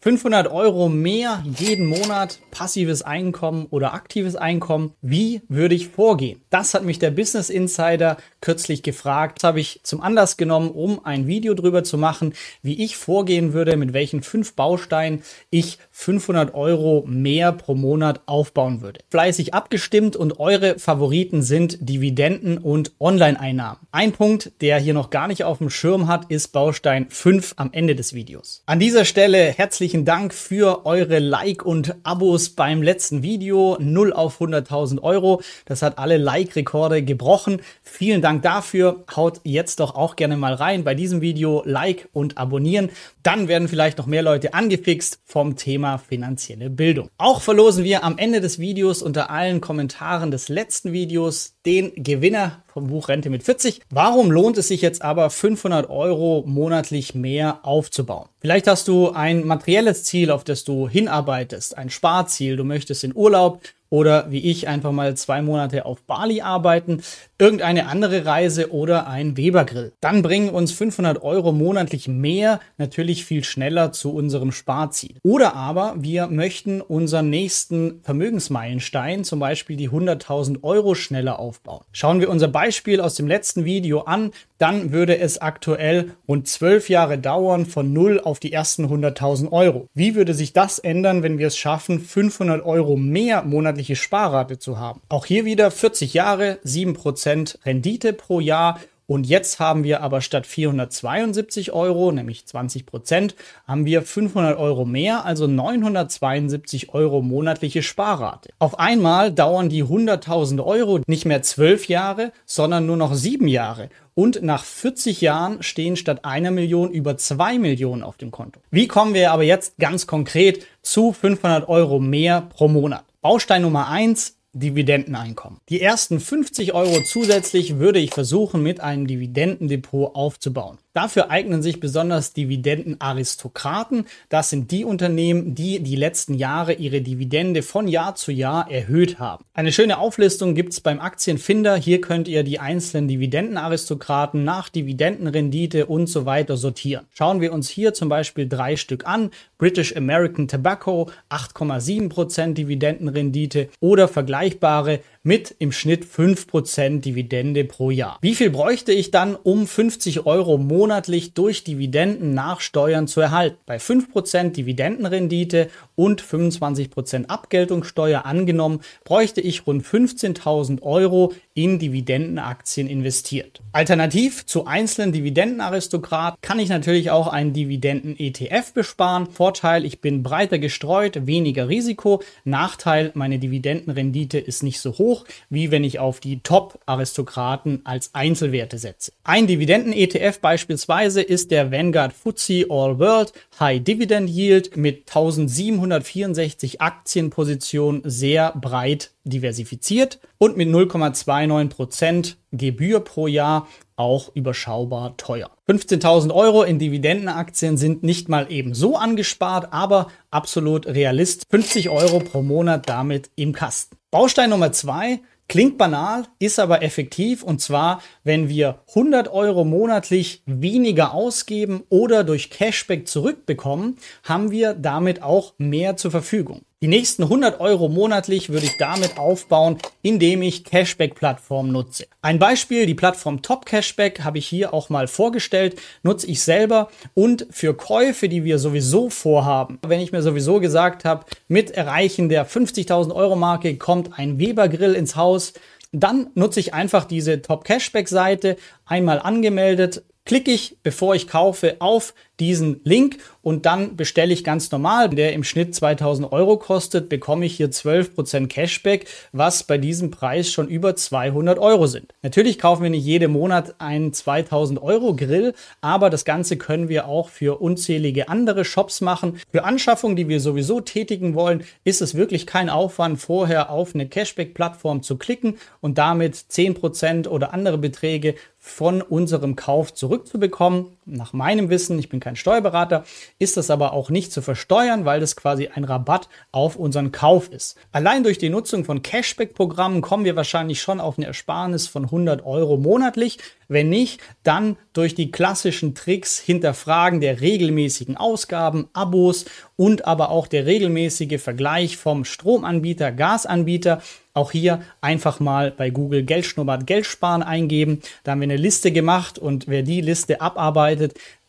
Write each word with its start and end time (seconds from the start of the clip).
500 0.00 0.46
Euro 0.52 0.88
mehr 0.88 1.42
jeden 1.58 1.86
Monat, 1.86 2.38
passives 2.52 3.02
Einkommen 3.02 3.66
oder 3.70 3.94
aktives 3.94 4.36
Einkommen. 4.36 4.92
Wie 5.02 5.42
würde 5.48 5.74
ich 5.74 5.88
vorgehen? 5.88 6.40
Das 6.50 6.72
hat 6.74 6.84
mich 6.84 7.00
der 7.00 7.10
Business 7.10 7.50
Insider 7.50 8.16
kürzlich 8.40 8.84
gefragt. 8.84 9.38
Das 9.38 9.48
habe 9.48 9.58
ich 9.58 9.80
zum 9.82 10.00
Anlass 10.00 10.36
genommen, 10.36 10.70
um 10.70 11.04
ein 11.04 11.26
Video 11.26 11.54
drüber 11.54 11.82
zu 11.82 11.98
machen, 11.98 12.34
wie 12.62 12.84
ich 12.84 12.96
vorgehen 12.96 13.54
würde, 13.54 13.76
mit 13.76 13.92
welchen 13.92 14.22
fünf 14.22 14.54
Bausteinen 14.54 15.24
ich 15.50 15.78
500 15.90 16.54
Euro 16.54 17.02
mehr 17.04 17.50
pro 17.50 17.74
Monat 17.74 18.20
aufbauen 18.26 18.82
würde. 18.82 19.00
Fleißig 19.10 19.52
abgestimmt 19.52 20.14
und 20.14 20.38
eure 20.38 20.78
Favoriten 20.78 21.42
sind 21.42 21.76
Dividenden 21.80 22.58
und 22.58 22.92
Online-Einnahmen. 23.00 23.80
Ein 23.90 24.12
Punkt, 24.12 24.52
der 24.60 24.78
hier 24.78 24.94
noch 24.94 25.10
gar 25.10 25.26
nicht 25.26 25.42
auf 25.42 25.58
dem 25.58 25.70
Schirm 25.70 26.06
hat, 26.06 26.30
ist 26.30 26.52
Baustein 26.52 27.06
5 27.10 27.54
am 27.56 27.70
Ende 27.72 27.96
des 27.96 28.12
Videos. 28.12 28.62
An 28.66 28.78
dieser 28.78 29.04
Stelle 29.04 29.50
herzlich 29.50 29.87
herzlichen 29.88 30.04
Dank 30.04 30.34
für 30.34 30.84
eure 30.84 31.18
Like 31.18 31.64
und 31.64 31.94
Abos 32.02 32.50
beim 32.50 32.82
letzten 32.82 33.22
Video. 33.22 33.78
0 33.80 34.12
auf 34.12 34.38
100.000 34.38 35.00
Euro. 35.00 35.40
Das 35.64 35.80
hat 35.80 35.96
alle 35.96 36.18
Like-Rekorde 36.18 37.02
gebrochen. 37.02 37.62
Vielen 37.82 38.20
Dank 38.20 38.42
dafür. 38.42 39.06
Haut 39.16 39.40
jetzt 39.44 39.80
doch 39.80 39.94
auch 39.94 40.16
gerne 40.16 40.36
mal 40.36 40.52
rein 40.52 40.84
bei 40.84 40.94
diesem 40.94 41.22
Video. 41.22 41.62
Like 41.64 42.06
und 42.12 42.36
abonnieren. 42.36 42.90
Dann 43.22 43.48
werden 43.48 43.66
vielleicht 43.66 43.96
noch 43.96 44.04
mehr 44.04 44.20
Leute 44.20 44.52
angefixt 44.52 45.20
vom 45.24 45.56
Thema 45.56 45.96
finanzielle 45.96 46.68
Bildung. 46.68 47.08
Auch 47.16 47.40
verlosen 47.40 47.82
wir 47.82 48.04
am 48.04 48.18
Ende 48.18 48.42
des 48.42 48.58
Videos 48.58 49.00
unter 49.00 49.30
allen 49.30 49.62
Kommentaren 49.62 50.30
des 50.30 50.50
letzten 50.50 50.92
Videos 50.92 51.54
den 51.64 51.92
Gewinner 51.96 52.62
vom 52.78 52.88
Buch 52.88 53.08
Rente 53.08 53.28
mit 53.28 53.42
40. 53.42 53.80
Warum 53.90 54.30
lohnt 54.30 54.56
es 54.56 54.68
sich 54.68 54.82
jetzt 54.82 55.02
aber 55.02 55.30
500 55.30 55.90
Euro 55.90 56.44
monatlich 56.46 57.14
mehr 57.14 57.60
aufzubauen? 57.62 58.28
Vielleicht 58.40 58.68
hast 58.68 58.86
du 58.86 59.10
ein 59.10 59.44
materielles 59.44 60.04
Ziel, 60.04 60.30
auf 60.30 60.44
das 60.44 60.64
du 60.64 60.88
hinarbeitest, 60.88 61.76
ein 61.76 61.90
Sparziel, 61.90 62.56
du 62.56 62.64
möchtest 62.64 63.02
in 63.02 63.14
Urlaub, 63.14 63.62
oder 63.90 64.30
wie 64.30 64.50
ich 64.50 64.68
einfach 64.68 64.92
mal 64.92 65.16
zwei 65.16 65.42
Monate 65.42 65.86
auf 65.86 66.02
Bali 66.02 66.40
arbeiten, 66.40 67.02
irgendeine 67.38 67.86
andere 67.86 68.24
Reise 68.24 68.72
oder 68.72 69.06
ein 69.06 69.36
Webergrill. 69.36 69.92
Dann 70.00 70.22
bringen 70.22 70.50
uns 70.50 70.72
500 70.72 71.22
Euro 71.22 71.52
monatlich 71.52 72.08
mehr 72.08 72.60
natürlich 72.76 73.24
viel 73.24 73.44
schneller 73.44 73.92
zu 73.92 74.12
unserem 74.12 74.52
Sparziel. 74.52 75.16
Oder 75.22 75.54
aber 75.54 75.94
wir 75.98 76.26
möchten 76.26 76.80
unseren 76.80 77.30
nächsten 77.30 78.00
Vermögensmeilenstein, 78.02 79.24
zum 79.24 79.38
Beispiel 79.38 79.76
die 79.76 79.90
100.000 79.90 80.62
Euro 80.62 80.94
schneller 80.94 81.38
aufbauen. 81.38 81.84
Schauen 81.92 82.20
wir 82.20 82.30
unser 82.30 82.48
Beispiel 82.48 83.00
aus 83.00 83.14
dem 83.14 83.26
letzten 83.26 83.64
Video 83.64 84.00
an, 84.00 84.32
dann 84.58 84.92
würde 84.92 85.18
es 85.18 85.40
aktuell 85.40 86.12
rund 86.28 86.48
zwölf 86.48 86.88
Jahre 86.88 87.18
dauern 87.18 87.66
von 87.66 87.92
null 87.92 88.20
auf 88.20 88.40
die 88.40 88.52
ersten 88.52 88.86
100.000 88.86 89.50
Euro. 89.52 89.86
Wie 89.94 90.14
würde 90.14 90.34
sich 90.34 90.52
das 90.52 90.78
ändern, 90.78 91.22
wenn 91.22 91.38
wir 91.38 91.46
es 91.46 91.56
schaffen, 91.56 92.00
500 92.00 92.64
Euro 92.64 92.96
mehr 92.96 93.42
monatliche 93.42 93.96
Sparrate 93.96 94.58
zu 94.58 94.78
haben? 94.78 95.00
Auch 95.08 95.26
hier 95.26 95.44
wieder 95.44 95.70
40 95.70 96.14
Jahre, 96.14 96.58
7% 96.64 97.64
Rendite 97.64 98.12
pro 98.12 98.40
Jahr 98.40 98.80
und 99.08 99.26
jetzt 99.26 99.58
haben 99.58 99.84
wir 99.84 100.02
aber 100.02 100.20
statt 100.20 100.46
472 100.46 101.72
Euro, 101.72 102.12
nämlich 102.12 102.44
20 102.44 102.84
Prozent, 102.84 103.34
haben 103.66 103.86
wir 103.86 104.02
500 104.02 104.58
Euro 104.58 104.84
mehr, 104.84 105.24
also 105.24 105.46
972 105.46 106.92
Euro 106.92 107.22
monatliche 107.22 107.82
Sparrate. 107.82 108.50
Auf 108.58 108.78
einmal 108.78 109.32
dauern 109.32 109.70
die 109.70 109.82
100.000 109.82 110.62
Euro 110.62 111.00
nicht 111.06 111.24
mehr 111.24 111.40
12 111.40 111.88
Jahre, 111.88 112.32
sondern 112.44 112.84
nur 112.84 112.98
noch 112.98 113.14
7 113.14 113.48
Jahre. 113.48 113.88
Und 114.14 114.42
nach 114.42 114.62
40 114.62 115.22
Jahren 115.22 115.62
stehen 115.62 115.96
statt 115.96 116.26
einer 116.26 116.50
Million 116.50 116.90
über 116.90 117.16
2 117.16 117.58
Millionen 117.58 118.02
auf 118.02 118.18
dem 118.18 118.30
Konto. 118.30 118.60
Wie 118.70 118.88
kommen 118.88 119.14
wir 119.14 119.32
aber 119.32 119.44
jetzt 119.44 119.78
ganz 119.78 120.06
konkret 120.06 120.66
zu 120.82 121.14
500 121.14 121.66
Euro 121.66 121.98
mehr 121.98 122.42
pro 122.42 122.68
Monat? 122.68 123.04
Baustein 123.22 123.62
Nummer 123.62 123.88
1, 123.88 124.37
Dividendeneinkommen. 124.52 125.60
Die 125.68 125.80
ersten 125.80 126.20
50 126.20 126.72
Euro 126.74 127.02
zusätzlich 127.02 127.78
würde 127.78 127.98
ich 127.98 128.10
versuchen, 128.10 128.62
mit 128.62 128.80
einem 128.80 129.06
Dividendendepot 129.06 130.14
aufzubauen. 130.14 130.78
Dafür 130.98 131.30
eignen 131.30 131.62
sich 131.62 131.78
besonders 131.78 132.32
Dividendenaristokraten. 132.32 134.06
Das 134.30 134.50
sind 134.50 134.72
die 134.72 134.84
Unternehmen, 134.84 135.54
die 135.54 135.80
die 135.80 135.94
letzten 135.94 136.34
Jahre 136.34 136.72
ihre 136.72 137.02
Dividende 137.02 137.62
von 137.62 137.86
Jahr 137.86 138.16
zu 138.16 138.32
Jahr 138.32 138.68
erhöht 138.68 139.20
haben. 139.20 139.44
Eine 139.54 139.70
schöne 139.70 139.98
Auflistung 139.98 140.56
gibt 140.56 140.72
es 140.72 140.80
beim 140.80 140.98
Aktienfinder. 140.98 141.76
Hier 141.76 142.00
könnt 142.00 142.26
ihr 142.26 142.42
die 142.42 142.58
einzelnen 142.58 143.06
Dividendenaristokraten 143.06 144.42
nach 144.42 144.70
Dividendenrendite 144.70 145.86
und 145.86 146.08
so 146.08 146.26
weiter 146.26 146.56
sortieren. 146.56 147.06
Schauen 147.10 147.40
wir 147.40 147.52
uns 147.52 147.68
hier 147.68 147.94
zum 147.94 148.08
Beispiel 148.08 148.48
drei 148.48 148.74
Stück 148.74 149.06
an. 149.06 149.30
British 149.56 149.94
American 149.94 150.48
Tobacco 150.48 151.10
8,7% 151.30 152.54
Dividendenrendite 152.54 153.68
oder 153.78 154.08
vergleichbare 154.38 155.00
mit 155.28 155.54
im 155.58 155.72
Schnitt 155.72 156.06
5% 156.06 157.02
Dividende 157.02 157.64
pro 157.64 157.90
Jahr. 157.90 158.16
Wie 158.22 158.34
viel 158.34 158.48
bräuchte 158.48 158.92
ich 158.92 159.10
dann, 159.10 159.36
um 159.36 159.66
50 159.66 160.24
Euro 160.24 160.56
monatlich 160.56 161.34
durch 161.34 161.64
Dividenden 161.64 162.32
nach 162.32 162.62
Steuern 162.62 163.06
zu 163.06 163.20
erhalten? 163.20 163.58
Bei 163.66 163.76
5% 163.76 164.52
Dividendenrendite 164.52 165.68
und 165.96 166.22
25% 166.22 167.26
Abgeltungssteuer 167.26 168.24
angenommen, 168.24 168.80
bräuchte 169.04 169.42
ich 169.42 169.66
rund 169.66 169.84
15.000 169.84 170.80
Euro 170.80 171.34
in 171.52 171.78
Dividendenaktien 171.78 172.86
investiert. 172.88 173.60
Alternativ 173.72 174.46
zu 174.46 174.66
einzelnen 174.66 175.12
Dividendenaristokraten 175.12 176.38
kann 176.40 176.58
ich 176.58 176.68
natürlich 176.68 177.10
auch 177.10 177.26
einen 177.26 177.52
Dividenden-ETF 177.52 178.72
besparen. 178.72 179.26
Vorteil, 179.26 179.84
ich 179.84 180.00
bin 180.00 180.22
breiter 180.22 180.58
gestreut, 180.58 181.26
weniger 181.26 181.68
Risiko. 181.68 182.22
Nachteil, 182.44 183.10
meine 183.14 183.38
Dividendenrendite 183.38 184.38
ist 184.38 184.62
nicht 184.62 184.80
so 184.80 184.96
hoch, 184.98 185.17
wie 185.50 185.70
wenn 185.70 185.84
ich 185.84 185.98
auf 185.98 186.20
die 186.20 186.40
Top-Aristokraten 186.40 187.82
als 187.84 188.14
Einzelwerte 188.14 188.78
setze. 188.78 189.12
Ein 189.24 189.46
Dividenden-ETF 189.46 190.40
beispielsweise 190.40 191.22
ist 191.22 191.50
der 191.50 191.70
Vanguard 191.70 192.12
FTSE 192.12 192.66
All 192.70 192.98
World 192.98 193.32
High 193.60 193.82
Dividend 193.82 194.30
Yield 194.30 194.76
mit 194.76 195.08
1764 195.08 196.80
Aktienpositionen 196.80 198.02
sehr 198.04 198.52
breit 198.52 199.12
diversifiziert 199.24 200.18
und 200.38 200.56
mit 200.56 200.68
0,29% 200.68 202.36
Gebühr 202.52 203.00
pro 203.00 203.26
Jahr 203.26 203.68
auch 203.96 204.34
überschaubar 204.34 205.16
teuer. 205.16 205.50
15.000 205.68 206.32
Euro 206.32 206.62
in 206.62 206.78
Dividendenaktien 206.78 207.76
sind 207.76 208.02
nicht 208.02 208.28
mal 208.28 208.50
eben 208.50 208.74
so 208.74 208.96
angespart, 208.96 209.72
aber 209.72 210.08
absolut 210.30 210.86
realist. 210.86 211.44
50 211.50 211.90
Euro 211.90 212.20
pro 212.20 212.42
Monat 212.42 212.88
damit 212.88 213.30
im 213.34 213.52
Kasten. 213.52 213.97
Baustein 214.10 214.50
Nummer 214.50 214.72
zwei 214.72 215.20
Klingt 215.48 215.78
banal, 215.78 216.26
ist 216.38 216.58
aber 216.58 216.82
effektiv 216.82 217.42
und 217.42 217.62
zwar, 217.62 218.02
wenn 218.22 218.50
wir 218.50 218.82
100 218.88 219.28
Euro 219.28 219.64
monatlich 219.64 220.42
weniger 220.44 221.14
ausgeben 221.14 221.84
oder 221.88 222.22
durch 222.22 222.50
Cashback 222.50 223.08
zurückbekommen, 223.08 223.96
haben 224.24 224.50
wir 224.50 224.74
damit 224.74 225.22
auch 225.22 225.54
mehr 225.56 225.96
zur 225.96 226.10
Verfügung. 226.10 226.66
Die 226.80 226.86
nächsten 226.86 227.24
100 227.24 227.58
Euro 227.58 227.88
monatlich 227.88 228.50
würde 228.50 228.66
ich 228.66 228.76
damit 228.78 229.18
aufbauen, 229.18 229.78
indem 230.02 230.42
ich 230.42 230.62
Cashback-Plattformen 230.62 231.72
nutze. 231.72 232.06
Ein 232.22 232.38
Beispiel, 232.38 232.86
die 232.86 232.94
Plattform 232.94 233.42
Top 233.42 233.66
Cashback 233.66 234.20
habe 234.20 234.38
ich 234.38 234.46
hier 234.46 234.72
auch 234.72 234.88
mal 234.88 235.08
vorgestellt, 235.08 235.74
nutze 236.04 236.28
ich 236.28 236.40
selber 236.40 236.88
und 237.14 237.48
für 237.50 237.74
Käufe, 237.74 238.28
die 238.28 238.44
wir 238.44 238.60
sowieso 238.60 239.10
vorhaben, 239.10 239.80
wenn 239.84 239.98
ich 239.98 240.12
mir 240.12 240.22
sowieso 240.22 240.60
gesagt 240.60 241.04
habe, 241.04 241.26
mit 241.48 241.72
Erreichen 241.72 242.28
der 242.28 242.46
50.000 242.46 243.12
Euro 243.12 243.34
Marke 243.34 243.76
kommt 243.76 244.16
ein 244.16 244.38
Weber 244.38 244.68
Grill 244.68 244.94
ins 244.94 245.16
Haus, 245.16 245.54
dann 245.90 246.28
nutze 246.34 246.60
ich 246.60 246.74
einfach 246.74 247.06
diese 247.06 247.42
Top 247.42 247.64
Cashback 247.64 248.08
Seite, 248.08 248.56
einmal 248.86 249.18
angemeldet, 249.18 250.04
klicke 250.28 250.52
ich, 250.52 250.76
bevor 250.82 251.14
ich 251.14 251.26
kaufe, 251.26 251.76
auf 251.78 252.14
diesen 252.38 252.80
Link 252.84 253.16
und 253.42 253.66
dann 253.66 253.96
bestelle 253.96 254.32
ich 254.32 254.44
ganz 254.44 254.70
normal, 254.70 255.08
der 255.08 255.32
im 255.32 255.42
Schnitt 255.42 255.74
2000 255.74 256.30
Euro 256.32 256.58
kostet, 256.58 257.08
bekomme 257.08 257.46
ich 257.46 257.56
hier 257.56 257.70
12% 257.70 258.46
Cashback, 258.46 259.06
was 259.32 259.64
bei 259.64 259.78
diesem 259.78 260.10
Preis 260.10 260.52
schon 260.52 260.68
über 260.68 260.94
200 260.94 261.58
Euro 261.58 261.86
sind. 261.86 262.14
Natürlich 262.22 262.58
kaufen 262.58 262.82
wir 262.82 262.90
nicht 262.90 263.04
jeden 263.04 263.32
Monat 263.32 263.80
einen 263.80 264.12
2000 264.12 264.80
Euro 264.82 265.16
Grill, 265.16 265.54
aber 265.80 266.10
das 266.10 266.24
Ganze 266.24 266.58
können 266.58 266.88
wir 266.88 267.08
auch 267.08 267.30
für 267.30 267.60
unzählige 267.60 268.28
andere 268.28 268.64
Shops 268.64 269.00
machen. 269.00 269.40
Für 269.50 269.64
Anschaffungen, 269.64 270.14
die 270.14 270.28
wir 270.28 270.40
sowieso 270.40 270.80
tätigen 270.80 271.34
wollen, 271.34 271.64
ist 271.84 272.02
es 272.02 272.14
wirklich 272.14 272.46
kein 272.46 272.68
Aufwand, 272.68 273.18
vorher 273.18 273.70
auf 273.70 273.94
eine 273.94 274.06
Cashback-Plattform 274.06 275.02
zu 275.02 275.16
klicken 275.16 275.56
und 275.80 275.98
damit 275.98 276.36
10% 276.36 277.26
oder 277.26 277.54
andere 277.54 277.78
Beträge 277.78 278.34
von 278.68 279.02
unserem 279.02 279.56
Kauf 279.56 279.94
zurückzubekommen. 279.94 280.97
Nach 281.10 281.32
meinem 281.32 281.70
Wissen, 281.70 281.98
ich 281.98 282.10
bin 282.10 282.20
kein 282.20 282.36
Steuerberater, 282.36 283.04
ist 283.38 283.56
das 283.56 283.70
aber 283.70 283.94
auch 283.94 284.10
nicht 284.10 284.30
zu 284.30 284.42
versteuern, 284.42 285.06
weil 285.06 285.20
das 285.20 285.36
quasi 285.36 285.68
ein 285.68 285.84
Rabatt 285.84 286.28
auf 286.52 286.76
unseren 286.76 287.12
Kauf 287.12 287.48
ist. 287.50 287.76
Allein 287.92 288.24
durch 288.24 288.36
die 288.36 288.50
Nutzung 288.50 288.84
von 288.84 289.00
Cashback-Programmen 289.00 290.02
kommen 290.02 290.26
wir 290.26 290.36
wahrscheinlich 290.36 290.82
schon 290.82 291.00
auf 291.00 291.16
eine 291.16 291.26
Ersparnis 291.26 291.88
von 291.88 292.04
100 292.04 292.44
Euro 292.44 292.76
monatlich. 292.76 293.38
Wenn 293.68 293.88
nicht, 293.88 294.20
dann 294.42 294.76
durch 294.92 295.14
die 295.14 295.30
klassischen 295.30 295.94
Tricks 295.94 296.38
hinterfragen 296.38 297.20
der 297.20 297.40
regelmäßigen 297.40 298.16
Ausgaben, 298.16 298.88
Abos 298.92 299.46
und 299.76 300.06
aber 300.06 300.30
auch 300.30 300.46
der 300.46 300.66
regelmäßige 300.66 301.40
Vergleich 301.40 301.96
vom 301.96 302.24
Stromanbieter, 302.24 303.12
Gasanbieter 303.12 304.02
auch 304.38 304.52
hier 304.52 304.80
einfach 305.00 305.40
mal 305.40 305.72
bei 305.72 305.90
Google 305.90 306.22
Geld 306.22 306.46
schnuppert, 306.46 306.86
Geld 306.86 307.06
sparen 307.06 307.42
eingeben. 307.42 308.00
Da 308.22 308.32
haben 308.32 308.40
wir 308.40 308.44
eine 308.44 308.56
Liste 308.56 308.92
gemacht 308.92 309.38
und 309.38 309.66
wer 309.66 309.82
die 309.82 310.00
Liste 310.00 310.40
abarbeitet, 310.40 310.97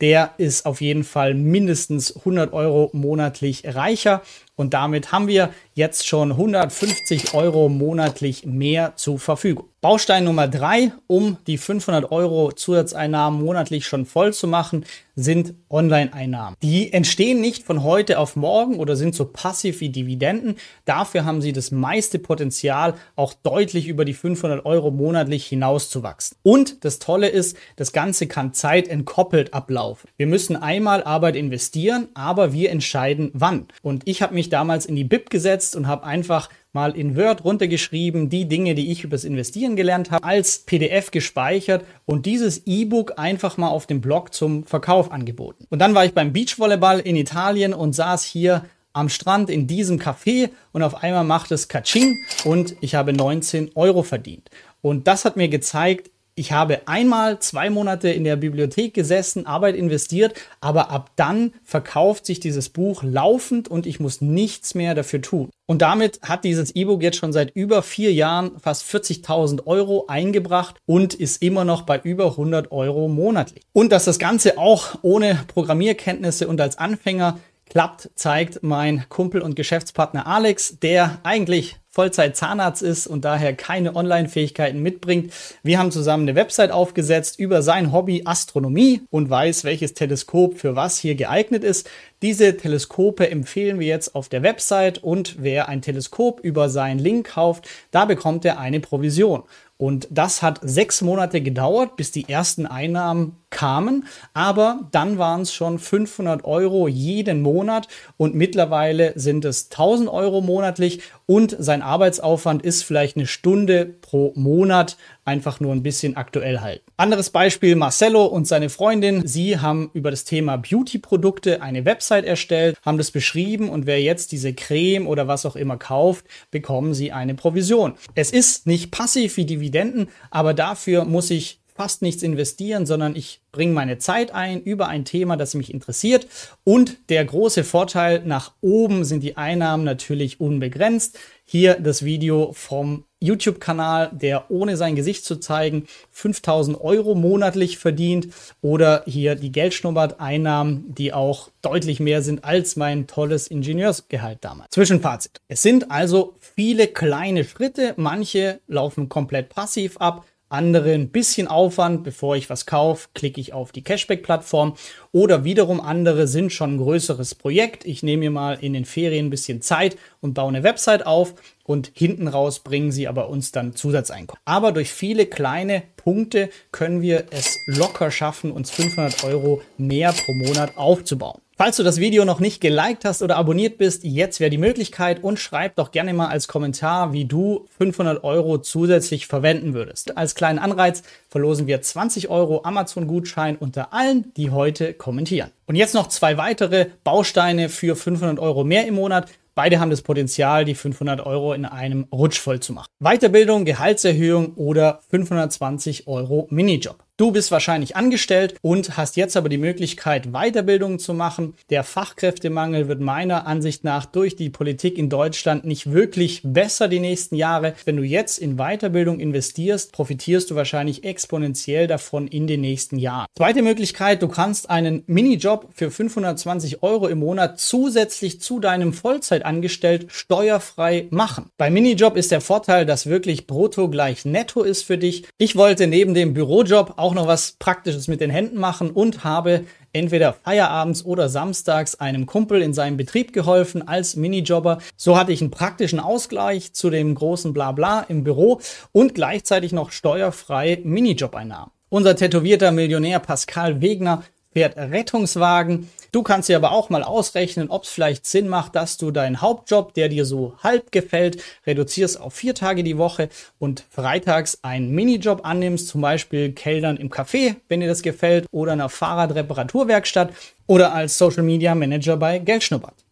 der 0.02 0.34
ist 0.38 0.66
auf 0.66 0.82
jeden 0.82 1.04
Fall 1.04 1.34
mindestens 1.34 2.16
100 2.16 2.54
Euro 2.54 2.90
monatlich 2.94 3.64
reicher. 3.66 4.22
Und 4.60 4.74
damit 4.74 5.14
haben 5.14 5.30
wir 5.30 5.54
jetzt 5.74 6.06
schon 6.06 6.32
150 6.34 7.34
Euro 7.34 7.70
monatlich 7.70 8.46
mehr 8.46 8.92
zur 8.98 9.18
Verfügung. 9.18 9.70
Baustein 9.82 10.26
Nummer 10.26 10.50
drei, 10.50 10.92
um 11.08 11.38
die 11.48 11.58
500 11.58 12.12
Euro 12.12 12.52
Zusatzeinnahmen 12.52 13.42
monatlich 13.42 13.88
schon 13.88 14.06
voll 14.06 14.34
zu 14.34 14.46
machen, 14.46 14.84
sind 15.16 15.54
Online-Einnahmen. 15.70 16.58
Die 16.62 16.92
entstehen 16.92 17.40
nicht 17.40 17.64
von 17.64 17.84
heute 17.84 18.20
auf 18.20 18.36
morgen 18.36 18.76
oder 18.78 18.98
sind 18.98 19.16
so 19.16 19.24
passiv 19.24 19.80
wie 19.80 19.90
Dividenden. 19.90 20.56
Dafür 20.84 21.24
haben 21.24 21.42
sie 21.42 21.54
das 21.54 21.72
meiste 21.72 22.20
Potenzial, 22.20 22.96
auch 23.16 23.34
deutlich 23.34 23.88
über 23.88 24.04
die 24.04 24.14
500 24.14 24.66
Euro 24.66 24.92
monatlich 24.92 25.46
hinauszuwachsen. 25.46 26.38
Und 26.44 26.84
das 26.84 27.00
Tolle 27.00 27.30
ist, 27.30 27.56
das 27.78 27.94
Ganze 27.94 28.28
kann 28.28 28.54
zeitentkoppelt 28.54 29.54
ablaufen. 29.54 30.10
Wir 30.18 30.28
müssen 30.28 30.58
einmal 30.58 31.04
Arbeit 31.04 31.38
investieren, 31.38 32.10
aber 32.16 32.52
wir 32.52 32.70
entscheiden 32.70 33.32
wann. 33.34 33.68
Und 33.82 34.08
ich 34.08 34.22
habe 34.22 34.34
mich 34.34 34.49
damals 34.50 34.86
in 34.86 34.96
die 34.96 35.04
BIP 35.04 35.30
gesetzt 35.30 35.76
und 35.76 35.88
habe 35.88 36.04
einfach 36.04 36.50
mal 36.72 36.96
in 36.96 37.16
Word 37.16 37.44
runtergeschrieben, 37.44 38.30
die 38.30 38.48
Dinge, 38.48 38.76
die 38.76 38.92
ich 38.92 39.04
übers 39.04 39.24
Investieren 39.24 39.76
gelernt 39.76 40.12
habe, 40.12 40.24
als 40.24 40.60
PDF 40.60 41.12
gespeichert 41.12 41.84
und 42.06 42.26
dieses 42.26 42.68
E-Book 42.68 43.14
einfach 43.18 43.58
mal 43.58 43.70
auf 43.70 43.88
dem 43.88 44.02
Blog 44.02 44.34
zum 44.34 44.64
Verkauf 44.66 45.12
angeboten. 45.12 45.66
Und 45.70 45.80
dann 45.80 45.96
war 45.96 46.06
ich 46.06 46.14
beim 46.14 46.34
Beachvolleyball 46.34 47.00
in 47.00 47.16
Italien 47.16 47.74
und 47.74 47.94
saß 47.94 48.24
hier 48.24 48.66
am 48.94 49.10
Strand 49.10 49.50
in 49.50 49.68
diesem 49.68 50.00
Café 50.00 50.50
und 50.72 50.84
auf 50.84 51.04
einmal 51.04 51.24
macht 51.24 51.52
es 51.52 51.68
Kaching 51.68 52.18
und 52.44 52.76
ich 52.82 52.96
habe 52.96 53.14
19 53.14 53.72
Euro 53.76 54.04
verdient. 54.04 54.50
Und 54.82 55.08
das 55.08 55.26
hat 55.26 55.38
mir 55.38 55.50
gezeigt, 55.50 56.12
ich 56.40 56.54
habe 56.54 56.88
einmal 56.88 57.40
zwei 57.40 57.70
Monate 57.70 58.10
in 58.10 58.24
der 58.24 58.38
Bibliothek 58.38 58.94
gesessen, 58.94 59.46
Arbeit 59.46 59.76
investiert, 59.76 60.40
aber 60.62 60.90
ab 60.90 61.12
dann 61.18 61.52
verkauft 61.66 62.26
sich 62.26 62.40
dieses 62.40 62.70
Buch 62.70 63.04
laufend 63.04 63.68
und 63.68 63.86
ich 63.86 64.00
muss 64.00 64.22
nichts 64.22 64.74
mehr 64.74 64.96
dafür 64.96 65.22
tun. 65.22 65.50
Und 65.70 65.82
damit 65.82 66.22
hat 66.24 66.46
dieses 66.46 66.74
E-Book 66.76 67.04
jetzt 67.04 67.18
schon 67.18 67.34
seit 67.34 67.52
über 67.56 67.84
vier 67.84 68.14
Jahren 68.14 68.58
fast 68.60 68.84
40.000 68.90 69.68
Euro 69.68 70.06
eingebracht 70.08 70.78
und 70.86 71.14
ist 71.14 71.44
immer 71.44 71.66
noch 71.66 71.82
bei 71.82 72.00
über 72.00 72.32
100 72.32 72.72
Euro 72.72 73.10
monatlich. 73.10 73.62
Und 73.74 73.92
dass 73.92 74.06
das 74.06 74.18
Ganze 74.18 74.58
auch 74.58 74.96
ohne 75.02 75.44
Programmierkenntnisse 75.54 76.48
und 76.48 76.60
als 76.62 76.78
Anfänger 76.78 77.38
klappt, 77.70 78.10
zeigt 78.16 78.64
mein 78.64 79.06
Kumpel 79.10 79.42
und 79.42 79.56
Geschäftspartner 79.56 80.28
Alex, 80.28 80.80
der 80.80 81.20
eigentlich 81.24 81.78
Vollzeit 81.92 82.38
Zahnarzt 82.38 82.84
ist 82.84 83.08
und 83.08 83.26
daher 83.26 83.54
keine 83.56 83.96
Online-Fähigkeiten 83.96 84.82
mitbringt. 84.82 85.34
Wir 85.64 85.80
haben 85.80 85.92
zusammen 85.92 86.30
eine 86.30 86.36
Website 86.36 86.72
aufgesetzt 86.72 87.40
über 87.40 87.64
sein 87.64 87.92
Hobby 87.92 88.22
Astronomie 88.26 89.02
und 89.10 89.30
weiß, 89.30 89.64
welches 89.64 89.96
Teleskop 89.96 90.60
für 90.60 90.76
was 90.76 91.00
hier 91.00 91.16
geeignet 91.16 91.64
ist. 91.64 91.90
Diese 92.22 92.56
Teleskope 92.58 93.30
empfehlen 93.30 93.80
wir 93.80 93.88
jetzt 93.88 94.14
auf 94.14 94.30
der 94.30 94.44
Website 94.44 95.00
und 95.00 95.38
wer 95.40 95.68
ein 95.68 95.82
Teleskop 95.82 96.40
über 96.42 96.70
seinen 96.70 97.00
Link 97.00 97.30
kauft, 97.30 97.68
da 97.92 98.06
bekommt 98.06 98.46
er 98.46 98.60
eine 98.60 98.80
Provision. 98.80 99.44
Und 99.82 100.10
das 100.12 100.42
hat 100.42 100.60
sechs 100.62 101.02
Monate 101.02 101.40
gedauert, 101.40 101.96
bis 101.96 102.12
die 102.12 102.28
ersten 102.28 102.66
Einnahmen 102.66 103.38
kamen. 103.50 104.08
Aber 104.34 104.82
dann 104.92 105.18
waren 105.18 105.44
es 105.44 105.54
schon 105.54 105.80
500 105.80 106.44
Euro 106.44 106.90
jeden 106.90 107.42
Monat 107.42 107.88
und 108.18 108.36
mittlerweile 108.36 109.14
sind 109.16 109.46
es 109.46 109.72
1000 109.72 110.10
Euro 110.10 110.42
monatlich 110.42 111.02
und 111.30 111.56
sein 111.60 111.84
Arbeitsaufwand 111.84 112.64
ist 112.64 112.82
vielleicht 112.82 113.16
eine 113.16 113.28
Stunde 113.28 113.86
pro 113.86 114.34
Monat 114.36 114.98
einfach 115.26 115.60
nur 115.60 115.74
ein 115.74 115.84
bisschen 115.84 116.18
aktuell 116.18 116.62
halten. 116.62 116.84
Anderes 116.98 117.30
Beispiel, 117.30 117.76
Marcello 117.76 118.26
und 118.26 118.48
seine 118.48 118.70
Freundin. 118.70 119.28
Sie 119.28 119.60
haben 119.60 119.92
über 119.94 120.10
das 120.10 120.24
Thema 120.24 120.58
Beauty-Produkte 120.58 121.62
eine 121.62 121.86
Website 121.86 122.26
erstellt, 122.26 122.80
haben 122.84 122.98
das 122.98 123.12
beschrieben 123.12 123.70
und 123.70 123.86
wer 123.86 124.02
jetzt 124.02 124.32
diese 124.32 124.56
Creme 124.56 125.06
oder 125.06 125.28
was 125.28 125.46
auch 125.46 125.56
immer 125.56 125.78
kauft, 125.78 126.26
bekommen 126.50 126.96
sie 126.96 127.12
eine 127.12 127.36
Provision. 127.36 127.94
Es 128.16 128.32
ist 128.32 128.66
nicht 128.66 128.90
passiv 128.90 129.38
wie 129.38 129.46
Dividenden, 129.46 130.08
aber 130.32 130.56
dafür 130.56 131.06
muss 131.06 131.30
ich 131.30 131.60
fast 131.80 132.02
nichts 132.02 132.24
investieren, 132.24 132.86
sondern 132.86 133.16
ich 133.16 133.40
bringe 133.54 133.72
meine 133.72 133.98
Zeit 134.00 134.32
ein 134.32 134.62
über 134.62 134.90
ein 134.90 135.06
Thema, 135.06 135.38
das 135.38 135.54
mich 135.54 135.74
interessiert. 135.74 136.28
Und 136.66 136.98
der 137.08 137.24
große 137.24 137.64
Vorteil, 137.64 138.22
nach 138.26 138.52
oben 138.60 139.06
sind 139.06 139.24
die 139.24 139.38
Einnahmen 139.38 139.86
natürlich 139.86 140.42
unbegrenzt. 140.42 141.18
Hier 141.46 141.76
das 141.76 142.04
Video 142.04 142.52
vom 142.52 143.06
YouTube-Kanal, 143.22 144.12
der 144.12 144.52
ohne 144.52 144.76
sein 144.76 144.98
Gesicht 144.98 145.24
zu 145.24 145.38
zeigen 145.38 145.88
5000 146.12 146.80
Euro 146.82 147.16
monatlich 147.16 147.78
verdient 147.78 148.28
oder 148.62 149.04
hier 149.06 149.36
die 149.36 149.52
Geldschnuppert-Einnahmen, 149.52 150.94
die 150.94 151.14
auch 151.14 151.50
deutlich 151.62 152.02
mehr 152.02 152.22
sind 152.22 152.44
als 152.44 152.76
mein 152.76 153.08
tolles 153.08 153.48
Ingenieursgehalt 153.48 154.40
damals. 154.42 154.70
Zwischenfazit. 154.72 155.40
Es 155.48 155.62
sind 155.62 155.92
also 155.92 156.36
viele 156.40 156.88
kleine 156.88 157.46
Schritte. 157.46 157.94
Manche 157.96 158.60
laufen 158.68 159.08
komplett 159.08 159.48
passiv 159.48 159.96
ab. 159.98 160.26
Andere 160.50 160.94
ein 160.94 161.10
bisschen 161.10 161.48
Aufwand, 161.48 162.04
bevor 162.04 162.36
ich 162.36 162.50
was 162.50 162.66
kaufe, 162.66 163.10
klicke 163.14 163.40
ich 163.40 163.54
auf 163.54 163.72
die 163.72 163.84
Cashback-Plattform. 163.84 164.74
Oder 165.12 165.44
wiederum 165.44 165.80
andere 165.80 166.28
sind 166.28 166.52
schon 166.52 166.76
ein 166.76 166.78
größeres 166.80 167.36
Projekt. 167.36 167.86
Ich 167.86 168.02
nehme 168.02 168.22
mir 168.22 168.32
mal 168.32 168.58
in 168.60 168.74
den 168.74 168.86
Ferien 168.86 169.28
ein 169.28 169.30
bisschen 169.30 169.62
Zeit 169.62 169.96
und 170.22 170.34
baue 170.34 170.50
eine 170.50 170.64
Website 170.64 171.06
auf 171.06 171.36
und 171.66 171.92
hinten 171.94 172.28
raus 172.28 172.62
bringen 172.62 172.92
sie 172.92 173.08
aber 173.08 173.30
uns 173.30 173.52
dann 173.52 173.76
Zusatzeinkommen. 173.76 174.42
Aber 174.44 174.72
durch 174.72 174.92
viele 174.92 175.28
kleine 175.28 175.84
Punkte 175.98 176.50
können 176.72 177.02
wir 177.02 177.26
es 177.30 177.60
locker 177.68 178.10
schaffen, 178.10 178.52
uns 178.52 178.72
500 178.72 179.24
Euro 179.26 179.62
mehr 179.78 180.14
pro 180.14 180.34
Monat 180.34 180.78
aufzubauen. 180.78 181.42
Falls 181.62 181.76
du 181.76 181.84
das 181.84 182.00
Video 182.00 182.24
noch 182.24 182.40
nicht 182.40 182.62
geliked 182.62 183.04
hast 183.04 183.22
oder 183.22 183.36
abonniert 183.36 183.78
bist, 183.78 184.06
jetzt 184.06 184.40
wäre 184.40 184.50
die 184.50 184.58
Möglichkeit 184.58 185.22
und 185.22 185.40
schreib 185.40 185.76
doch 185.76 185.92
gerne 185.92 186.14
mal 186.14 186.30
als 186.30 186.48
Kommentar, 186.48 187.12
wie 187.12 187.26
du 187.26 187.68
500 187.78 188.24
Euro 188.24 188.60
zusätzlich 188.60 189.28
verwenden 189.28 189.74
würdest. 189.74 190.16
Als 190.18 190.36
kleinen 190.36 190.58
Anreiz 190.58 191.04
verlosen 191.28 191.68
wir 191.68 191.82
20 191.82 192.30
Euro 192.30 192.62
Amazon-Gutschein 192.64 193.58
unter 193.58 193.92
allen, 193.92 194.32
die 194.38 194.52
heute 194.52 194.94
kommentieren. 194.94 195.52
Und 195.66 195.76
jetzt 195.76 195.96
noch 195.96 196.08
zwei 196.08 196.38
weitere 196.38 196.86
Bausteine 197.04 197.68
für 197.68 197.98
500 197.98 198.40
Euro 198.40 198.64
mehr 198.64 198.88
im 198.88 198.94
Monat. 198.94 199.30
Beide 199.54 199.82
haben 199.82 199.90
das 199.90 200.02
Potenzial, 200.02 200.64
die 200.64 200.76
500 200.76 201.20
Euro 201.26 201.52
in 201.52 201.66
einem 201.66 202.08
Rutsch 202.10 202.40
voll 202.40 202.62
zu 202.62 202.72
machen. 202.72 202.88
Weiterbildung, 203.02 203.66
Gehaltserhöhung 203.66 204.54
oder 204.56 205.02
520 205.10 206.08
Euro 206.08 206.48
Minijob. 206.52 207.04
Du 207.20 207.34
bist 207.34 207.52
wahrscheinlich 207.52 207.98
angestellt 207.98 208.56
und 208.62 208.96
hast 208.96 209.18
jetzt 209.18 209.36
aber 209.36 209.50
die 209.50 209.58
Möglichkeit, 209.58 210.32
Weiterbildungen 210.32 211.00
zu 211.00 211.14
machen. 211.14 211.54
Der 211.70 211.84
Fachkräftemangel 211.84 212.88
wird 212.88 213.02
meiner 213.02 213.46
Ansicht 213.46 213.84
nach 213.84 214.06
durch 214.06 214.38
die 214.38 214.50
Politik 214.50 214.98
in 214.98 215.10
Deutschland 215.10 215.66
nicht 215.66 215.92
wirklich 215.92 216.40
besser 216.46 216.88
die 216.88 217.02
nächsten 217.02 217.36
Jahre. 217.36 217.74
Wenn 217.84 217.98
du 217.98 218.04
jetzt 218.04 218.38
in 218.40 218.56
Weiterbildung 218.56 219.20
investierst, 219.20 219.92
profitierst 219.92 220.50
du 220.50 220.56
wahrscheinlich 220.56 221.04
exponentiell 221.04 221.88
davon 221.88 222.26
in 222.26 222.48
den 222.48 222.62
nächsten 222.62 222.98
Jahren. 222.98 223.26
Zweite 223.36 223.64
Möglichkeit, 223.64 224.22
du 224.22 224.30
kannst 224.30 224.70
einen 224.70 225.04
Minijob 225.08 225.68
für 225.76 225.92
520 225.92 226.84
Euro 226.84 227.10
im 227.10 227.20
Monat 227.20 227.60
zusätzlich 227.60 228.40
zu 228.40 228.62
deinem 228.62 228.94
Vollzeitangestellt 228.94 230.06
steuerfrei 230.08 231.08
machen. 231.10 231.50
Beim 231.58 231.74
Minijob 231.74 232.16
ist 232.16 232.32
der 232.32 232.40
Vorteil, 232.40 232.86
dass 232.86 233.08
wirklich 233.08 233.46
brutto 233.46 233.90
gleich 233.90 234.24
netto 234.24 234.64
ist 234.64 234.84
für 234.84 234.98
dich. 234.98 235.26
Ich 235.38 235.58
wollte 235.58 235.86
neben 235.86 236.14
dem 236.14 236.34
Bürojob 236.34 236.94
auch 236.96 237.09
auch 237.10 237.16
noch 237.16 237.26
was 237.26 237.54
Praktisches 237.54 238.08
mit 238.08 238.22
den 238.22 238.30
Händen 238.30 238.60
machen 238.60 238.92
und 238.92 239.24
habe 239.24 239.66
entweder 239.94 240.32
feierabends 240.32 241.04
oder 241.04 241.28
samstags 241.28 241.96
einem 241.96 242.28
Kumpel 242.28 242.62
in 242.62 242.72
seinem 242.76 242.98
Betrieb 242.98 243.34
geholfen 243.34 243.88
als 243.88 244.16
Minijobber. 244.16 244.78
So 244.96 245.18
hatte 245.18 245.32
ich 245.32 245.42
einen 245.42 245.50
praktischen 245.50 246.00
Ausgleich 246.00 246.74
zu 246.74 246.92
dem 246.92 247.16
großen 247.16 247.52
Blabla 247.52 248.02
im 248.02 248.24
Büro 248.24 248.62
und 248.92 249.16
gleichzeitig 249.16 249.72
noch 249.74 249.92
steuerfrei 249.92 250.82
Minijob-Einnahmen. 250.84 251.72
Unser 251.90 252.16
tätowierter 252.16 252.72
Millionär 252.72 253.18
Pascal 253.18 253.82
Wegner 253.82 254.22
fährt 254.54 254.78
Rettungswagen. 254.78 255.90
Du 256.12 256.24
kannst 256.24 256.50
dir 256.50 256.58
aber 256.58 256.72
auch 256.72 256.90
mal 256.90 257.04
ausrechnen, 257.04 257.70
ob 257.70 257.84
es 257.84 257.90
vielleicht 257.90 258.26
Sinn 258.26 258.48
macht, 258.48 258.76
dass 258.76 258.98
du 258.98 259.12
deinen 259.12 259.42
Hauptjob, 259.42 259.94
der 259.94 260.10
dir 260.10 260.26
so 260.26 260.56
halb 260.64 260.92
gefällt, 260.92 261.42
reduzierst 261.68 262.20
auf 262.20 262.34
vier 262.34 262.56
Tage 262.56 262.84
die 262.84 262.98
Woche 262.98 263.30
und 263.60 263.86
freitags 263.92 264.60
einen 264.64 264.90
Minijob 264.92 265.46
annimmst, 265.46 265.88
zum 265.88 266.02
Beispiel 266.02 266.52
Kellnern 266.54 266.98
im 266.98 267.10
Café, 267.10 267.58
wenn 267.68 267.80
dir 267.80 267.88
das 267.88 268.02
gefällt, 268.02 268.48
oder 268.52 268.72
einer 268.72 268.90
Fahrradreparaturwerkstatt 268.90 270.34
oder 270.66 270.94
als 270.94 271.18
Social 271.18 271.44
Media 271.44 271.76
Manager 271.76 272.18
bei 272.18 272.40
Geldschnuppert. 272.40 273.06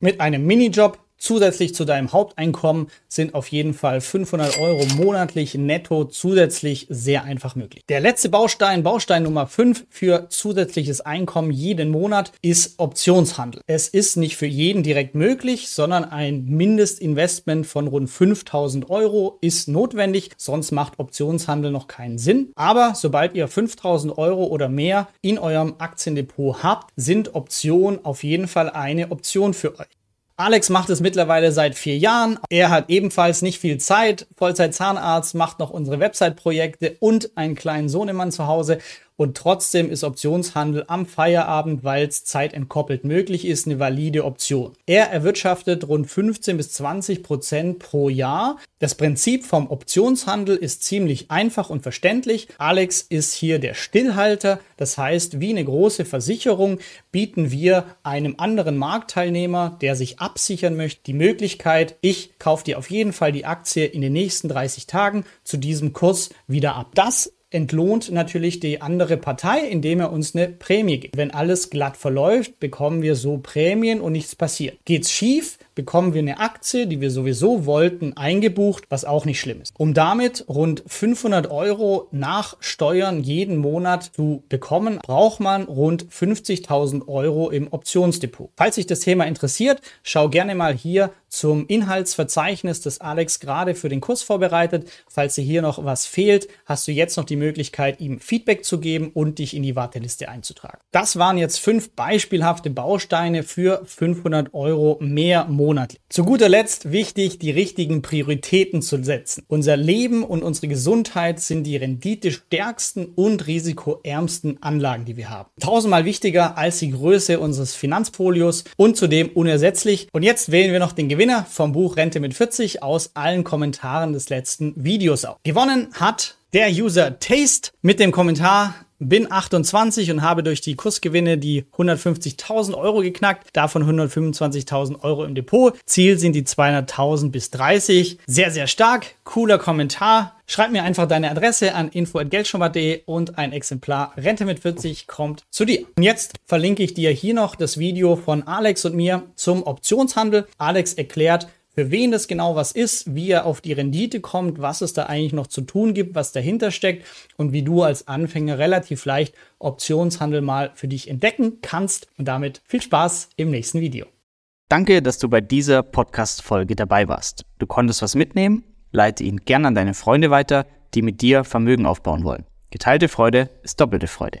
Mit 0.00 0.20
einem 0.20 0.46
Minijob 0.46 0.98
Zusätzlich 1.22 1.72
zu 1.72 1.84
deinem 1.84 2.10
Haupteinkommen 2.10 2.88
sind 3.06 3.34
auf 3.34 3.46
jeden 3.46 3.74
Fall 3.74 4.00
500 4.00 4.58
Euro 4.58 4.84
monatlich 4.96 5.54
netto 5.54 6.04
zusätzlich 6.04 6.88
sehr 6.90 7.22
einfach 7.22 7.54
möglich. 7.54 7.84
Der 7.88 8.00
letzte 8.00 8.28
Baustein, 8.28 8.82
Baustein 8.82 9.22
Nummer 9.22 9.46
5 9.46 9.86
für 9.88 10.28
zusätzliches 10.30 11.00
Einkommen 11.00 11.52
jeden 11.52 11.90
Monat 11.90 12.32
ist 12.42 12.80
Optionshandel. 12.80 13.62
Es 13.68 13.86
ist 13.86 14.16
nicht 14.16 14.36
für 14.36 14.46
jeden 14.46 14.82
direkt 14.82 15.14
möglich, 15.14 15.68
sondern 15.68 16.02
ein 16.02 16.44
Mindestinvestment 16.46 17.68
von 17.68 17.86
rund 17.86 18.10
5000 18.10 18.90
Euro 18.90 19.38
ist 19.40 19.68
notwendig, 19.68 20.32
sonst 20.36 20.72
macht 20.72 20.98
Optionshandel 20.98 21.70
noch 21.70 21.86
keinen 21.86 22.18
Sinn. 22.18 22.50
Aber 22.56 22.94
sobald 22.96 23.36
ihr 23.36 23.46
5000 23.46 24.18
Euro 24.18 24.46
oder 24.46 24.68
mehr 24.68 25.06
in 25.20 25.38
eurem 25.38 25.76
Aktiendepot 25.78 26.64
habt, 26.64 26.90
sind 26.96 27.36
Optionen 27.36 28.04
auf 28.04 28.24
jeden 28.24 28.48
Fall 28.48 28.70
eine 28.70 29.12
Option 29.12 29.54
für 29.54 29.78
euch. 29.78 30.01
Alex 30.36 30.70
macht 30.70 30.88
es 30.88 31.00
mittlerweile 31.00 31.52
seit 31.52 31.74
vier 31.74 31.98
Jahren. 31.98 32.38
Er 32.48 32.70
hat 32.70 32.88
ebenfalls 32.88 33.42
nicht 33.42 33.60
viel 33.60 33.78
Zeit. 33.78 34.26
Vollzeit 34.36 34.74
Zahnarzt, 34.74 35.34
macht 35.34 35.58
noch 35.58 35.70
unsere 35.70 36.00
Website-Projekte 36.00 36.96
und 37.00 37.36
einen 37.36 37.54
kleinen 37.54 37.88
Sohnemann 37.88 38.32
zu 38.32 38.46
Hause 38.46 38.78
und 39.16 39.36
trotzdem 39.36 39.90
ist 39.90 40.04
Optionshandel 40.04 40.84
am 40.88 41.06
Feierabend, 41.06 41.84
weil 41.84 42.06
es 42.06 42.24
zeitentkoppelt 42.24 43.04
möglich 43.04 43.46
ist, 43.46 43.66
eine 43.66 43.78
valide 43.78 44.24
Option. 44.24 44.72
Er 44.86 45.10
erwirtschaftet 45.10 45.86
rund 45.86 46.10
15 46.10 46.56
bis 46.56 46.72
20 46.72 47.22
Prozent 47.22 47.78
pro 47.78 48.08
Jahr. 48.08 48.58
Das 48.78 48.94
Prinzip 48.96 49.44
vom 49.44 49.70
Optionshandel 49.70 50.56
ist 50.56 50.82
ziemlich 50.82 51.30
einfach 51.30 51.70
und 51.70 51.82
verständlich. 51.82 52.48
Alex 52.58 53.02
ist 53.02 53.32
hier 53.32 53.58
der 53.58 53.74
Stillhalter. 53.74 54.58
Das 54.76 54.98
heißt, 54.98 55.40
wie 55.40 55.50
eine 55.50 55.64
große 55.64 56.04
Versicherung 56.04 56.78
bieten 57.12 57.50
wir 57.50 57.84
einem 58.02 58.34
anderen 58.38 58.76
Marktteilnehmer, 58.76 59.78
der 59.80 59.94
sich 59.94 60.18
absichern 60.18 60.76
möchte, 60.76 61.02
die 61.04 61.12
Möglichkeit, 61.12 61.96
ich 62.00 62.38
kaufe 62.38 62.64
dir 62.64 62.78
auf 62.78 62.90
jeden 62.90 63.12
Fall 63.12 63.32
die 63.32 63.44
Aktie 63.44 63.84
in 63.84 64.00
den 64.00 64.12
nächsten 64.12 64.48
30 64.48 64.86
Tagen 64.86 65.24
zu 65.44 65.56
diesem 65.56 65.92
Kurs 65.92 66.30
wieder 66.48 66.74
ab. 66.74 66.90
Das 66.94 67.32
entlohnt 67.52 68.10
natürlich 68.10 68.60
die 68.60 68.80
andere 68.80 69.16
Partei, 69.16 69.60
indem 69.60 70.00
er 70.00 70.12
uns 70.12 70.34
eine 70.34 70.48
Prämie 70.48 70.98
gibt. 70.98 71.16
Wenn 71.16 71.30
alles 71.30 71.70
glatt 71.70 71.96
verläuft, 71.96 72.58
bekommen 72.60 73.02
wir 73.02 73.14
so 73.14 73.38
Prämien 73.38 74.00
und 74.00 74.12
nichts 74.12 74.34
passiert. 74.34 74.78
Geht's 74.84 75.10
schief, 75.10 75.58
bekommen 75.74 76.14
wir 76.14 76.20
eine 76.20 76.40
Aktie, 76.40 76.86
die 76.86 77.00
wir 77.00 77.10
sowieso 77.10 77.66
wollten, 77.66 78.16
eingebucht, 78.16 78.84
was 78.88 79.04
auch 79.04 79.24
nicht 79.24 79.40
schlimm 79.40 79.60
ist. 79.60 79.72
Um 79.78 79.94
damit 79.94 80.44
rund 80.48 80.82
500 80.86 81.50
Euro 81.50 82.08
nach 82.10 82.56
Steuern 82.60 83.22
jeden 83.22 83.56
Monat 83.56 84.10
zu 84.14 84.42
bekommen, 84.48 84.98
braucht 85.02 85.40
man 85.40 85.64
rund 85.64 86.06
50.000 86.06 87.08
Euro 87.08 87.50
im 87.50 87.72
Optionsdepot. 87.72 88.50
Falls 88.56 88.76
sich 88.76 88.86
das 88.86 89.00
Thema 89.00 89.24
interessiert, 89.24 89.80
schau 90.02 90.28
gerne 90.28 90.54
mal 90.54 90.74
hier 90.74 91.10
zum 91.28 91.66
Inhaltsverzeichnis, 91.66 92.82
das 92.82 93.00
Alex 93.00 93.40
gerade 93.40 93.74
für 93.74 93.88
den 93.88 94.02
Kurs 94.02 94.22
vorbereitet. 94.22 94.90
Falls 95.08 95.34
dir 95.34 95.42
hier 95.42 95.62
noch 95.62 95.82
was 95.84 96.04
fehlt, 96.04 96.48
hast 96.66 96.86
du 96.86 96.92
jetzt 96.92 97.16
noch 97.16 97.24
die 97.24 97.36
Möglichkeit, 97.42 98.00
ihm 98.00 98.20
Feedback 98.20 98.64
zu 98.64 98.78
geben 98.78 99.10
und 99.12 99.38
dich 99.38 99.56
in 99.56 99.64
die 99.64 99.74
Warteliste 99.74 100.28
einzutragen. 100.28 100.78
Das 100.92 101.18
waren 101.18 101.38
jetzt 101.38 101.58
fünf 101.58 101.90
beispielhafte 101.90 102.70
Bausteine 102.70 103.42
für 103.42 103.82
500 103.84 104.54
Euro 104.54 104.98
mehr 105.00 105.46
monatlich. 105.46 106.00
Zu 106.08 106.24
guter 106.24 106.48
Letzt 106.48 106.92
wichtig, 106.92 107.38
die 107.38 107.50
richtigen 107.50 108.02
Prioritäten 108.02 108.80
zu 108.82 109.02
setzen. 109.02 109.44
Unser 109.48 109.76
Leben 109.76 110.22
und 110.22 110.42
unsere 110.42 110.68
Gesundheit 110.68 111.40
sind 111.40 111.64
die 111.64 111.76
renditestärksten 111.76 113.06
und 113.06 113.46
risikoärmsten 113.46 114.62
Anlagen, 114.62 115.04
die 115.04 115.16
wir 115.16 115.30
haben. 115.30 115.48
Tausendmal 115.60 116.04
wichtiger 116.04 116.56
als 116.56 116.78
die 116.78 116.90
Größe 116.90 117.40
unseres 117.40 117.74
Finanzfolios 117.74 118.64
und 118.76 118.96
zudem 118.96 119.30
unersetzlich. 119.30 120.08
Und 120.12 120.22
jetzt 120.22 120.52
wählen 120.52 120.72
wir 120.72 120.78
noch 120.78 120.92
den 120.92 121.08
Gewinner 121.08 121.46
vom 121.50 121.72
Buch 121.72 121.96
Rente 121.96 122.20
mit 122.20 122.34
40 122.34 122.82
aus 122.82 123.10
allen 123.14 123.42
Kommentaren 123.42 124.12
des 124.12 124.28
letzten 124.28 124.72
Videos 124.76 125.24
auf. 125.24 125.38
Gewonnen 125.42 125.88
hat 125.94 126.36
der 126.52 126.70
User 126.70 127.18
Taste 127.18 127.70
mit 127.80 127.98
dem 127.98 128.12
Kommentar 128.12 128.74
bin 129.08 129.30
28 129.30 130.10
und 130.10 130.22
habe 130.22 130.42
durch 130.42 130.60
die 130.60 130.76
Kursgewinne 130.76 131.38
die 131.38 131.64
150.000 131.76 132.74
Euro 132.74 133.00
geknackt, 133.00 133.48
davon 133.52 133.82
125.000 133.84 135.00
Euro 135.02 135.24
im 135.24 135.34
Depot. 135.34 135.76
Ziel 135.86 136.18
sind 136.18 136.34
die 136.34 136.44
200.000 136.44 137.30
bis 137.30 137.50
30. 137.50 138.18
Sehr, 138.26 138.50
sehr 138.50 138.66
stark. 138.66 139.06
Cooler 139.24 139.58
Kommentar. 139.58 140.36
Schreib 140.46 140.70
mir 140.70 140.84
einfach 140.84 141.08
deine 141.08 141.30
Adresse 141.30 141.74
an 141.74 141.88
info.geldschnurrbart.de 141.88 143.02
und 143.06 143.38
ein 143.38 143.52
Exemplar 143.52 144.12
Rente 144.16 144.44
mit 144.44 144.60
40 144.60 145.06
kommt 145.06 145.44
zu 145.50 145.64
dir. 145.64 145.86
Und 145.96 146.02
jetzt 146.02 146.34
verlinke 146.44 146.82
ich 146.82 146.94
dir 146.94 147.10
hier 147.10 147.34
noch 147.34 147.56
das 147.56 147.78
Video 147.78 148.16
von 148.16 148.46
Alex 148.46 148.84
und 148.84 148.94
mir 148.94 149.24
zum 149.34 149.64
Optionshandel. 149.64 150.46
Alex 150.58 150.94
erklärt, 150.94 151.48
für 151.74 151.90
wen 151.90 152.10
das 152.10 152.28
genau 152.28 152.54
was 152.54 152.72
ist, 152.72 153.14
wie 153.14 153.30
er 153.30 153.46
auf 153.46 153.60
die 153.60 153.72
Rendite 153.72 154.20
kommt, 154.20 154.60
was 154.60 154.82
es 154.82 154.92
da 154.92 155.04
eigentlich 155.04 155.32
noch 155.32 155.46
zu 155.46 155.62
tun 155.62 155.94
gibt, 155.94 156.14
was 156.14 156.32
dahinter 156.32 156.70
steckt 156.70 157.06
und 157.36 157.52
wie 157.52 157.62
du 157.62 157.82
als 157.82 158.08
Anfänger 158.08 158.58
relativ 158.58 159.04
leicht 159.04 159.34
Optionshandel 159.58 160.42
mal 160.42 160.70
für 160.74 160.88
dich 160.88 161.08
entdecken 161.08 161.58
kannst. 161.62 162.08
Und 162.18 162.28
damit 162.28 162.60
viel 162.66 162.82
Spaß 162.82 163.30
im 163.36 163.50
nächsten 163.50 163.80
Video. 163.80 164.06
Danke, 164.68 165.02
dass 165.02 165.18
du 165.18 165.28
bei 165.28 165.40
dieser 165.40 165.82
Podcast-Folge 165.82 166.76
dabei 166.76 167.08
warst. 167.08 167.44
Du 167.58 167.66
konntest 167.66 168.02
was 168.02 168.14
mitnehmen? 168.14 168.64
Leite 168.90 169.24
ihn 169.24 169.38
gern 169.38 169.66
an 169.66 169.74
deine 169.74 169.94
Freunde 169.94 170.30
weiter, 170.30 170.66
die 170.94 171.02
mit 171.02 171.22
dir 171.22 171.44
Vermögen 171.44 171.86
aufbauen 171.86 172.24
wollen. 172.24 172.44
Geteilte 172.70 173.08
Freude 173.08 173.50
ist 173.62 173.80
doppelte 173.80 174.06
Freude. 174.06 174.40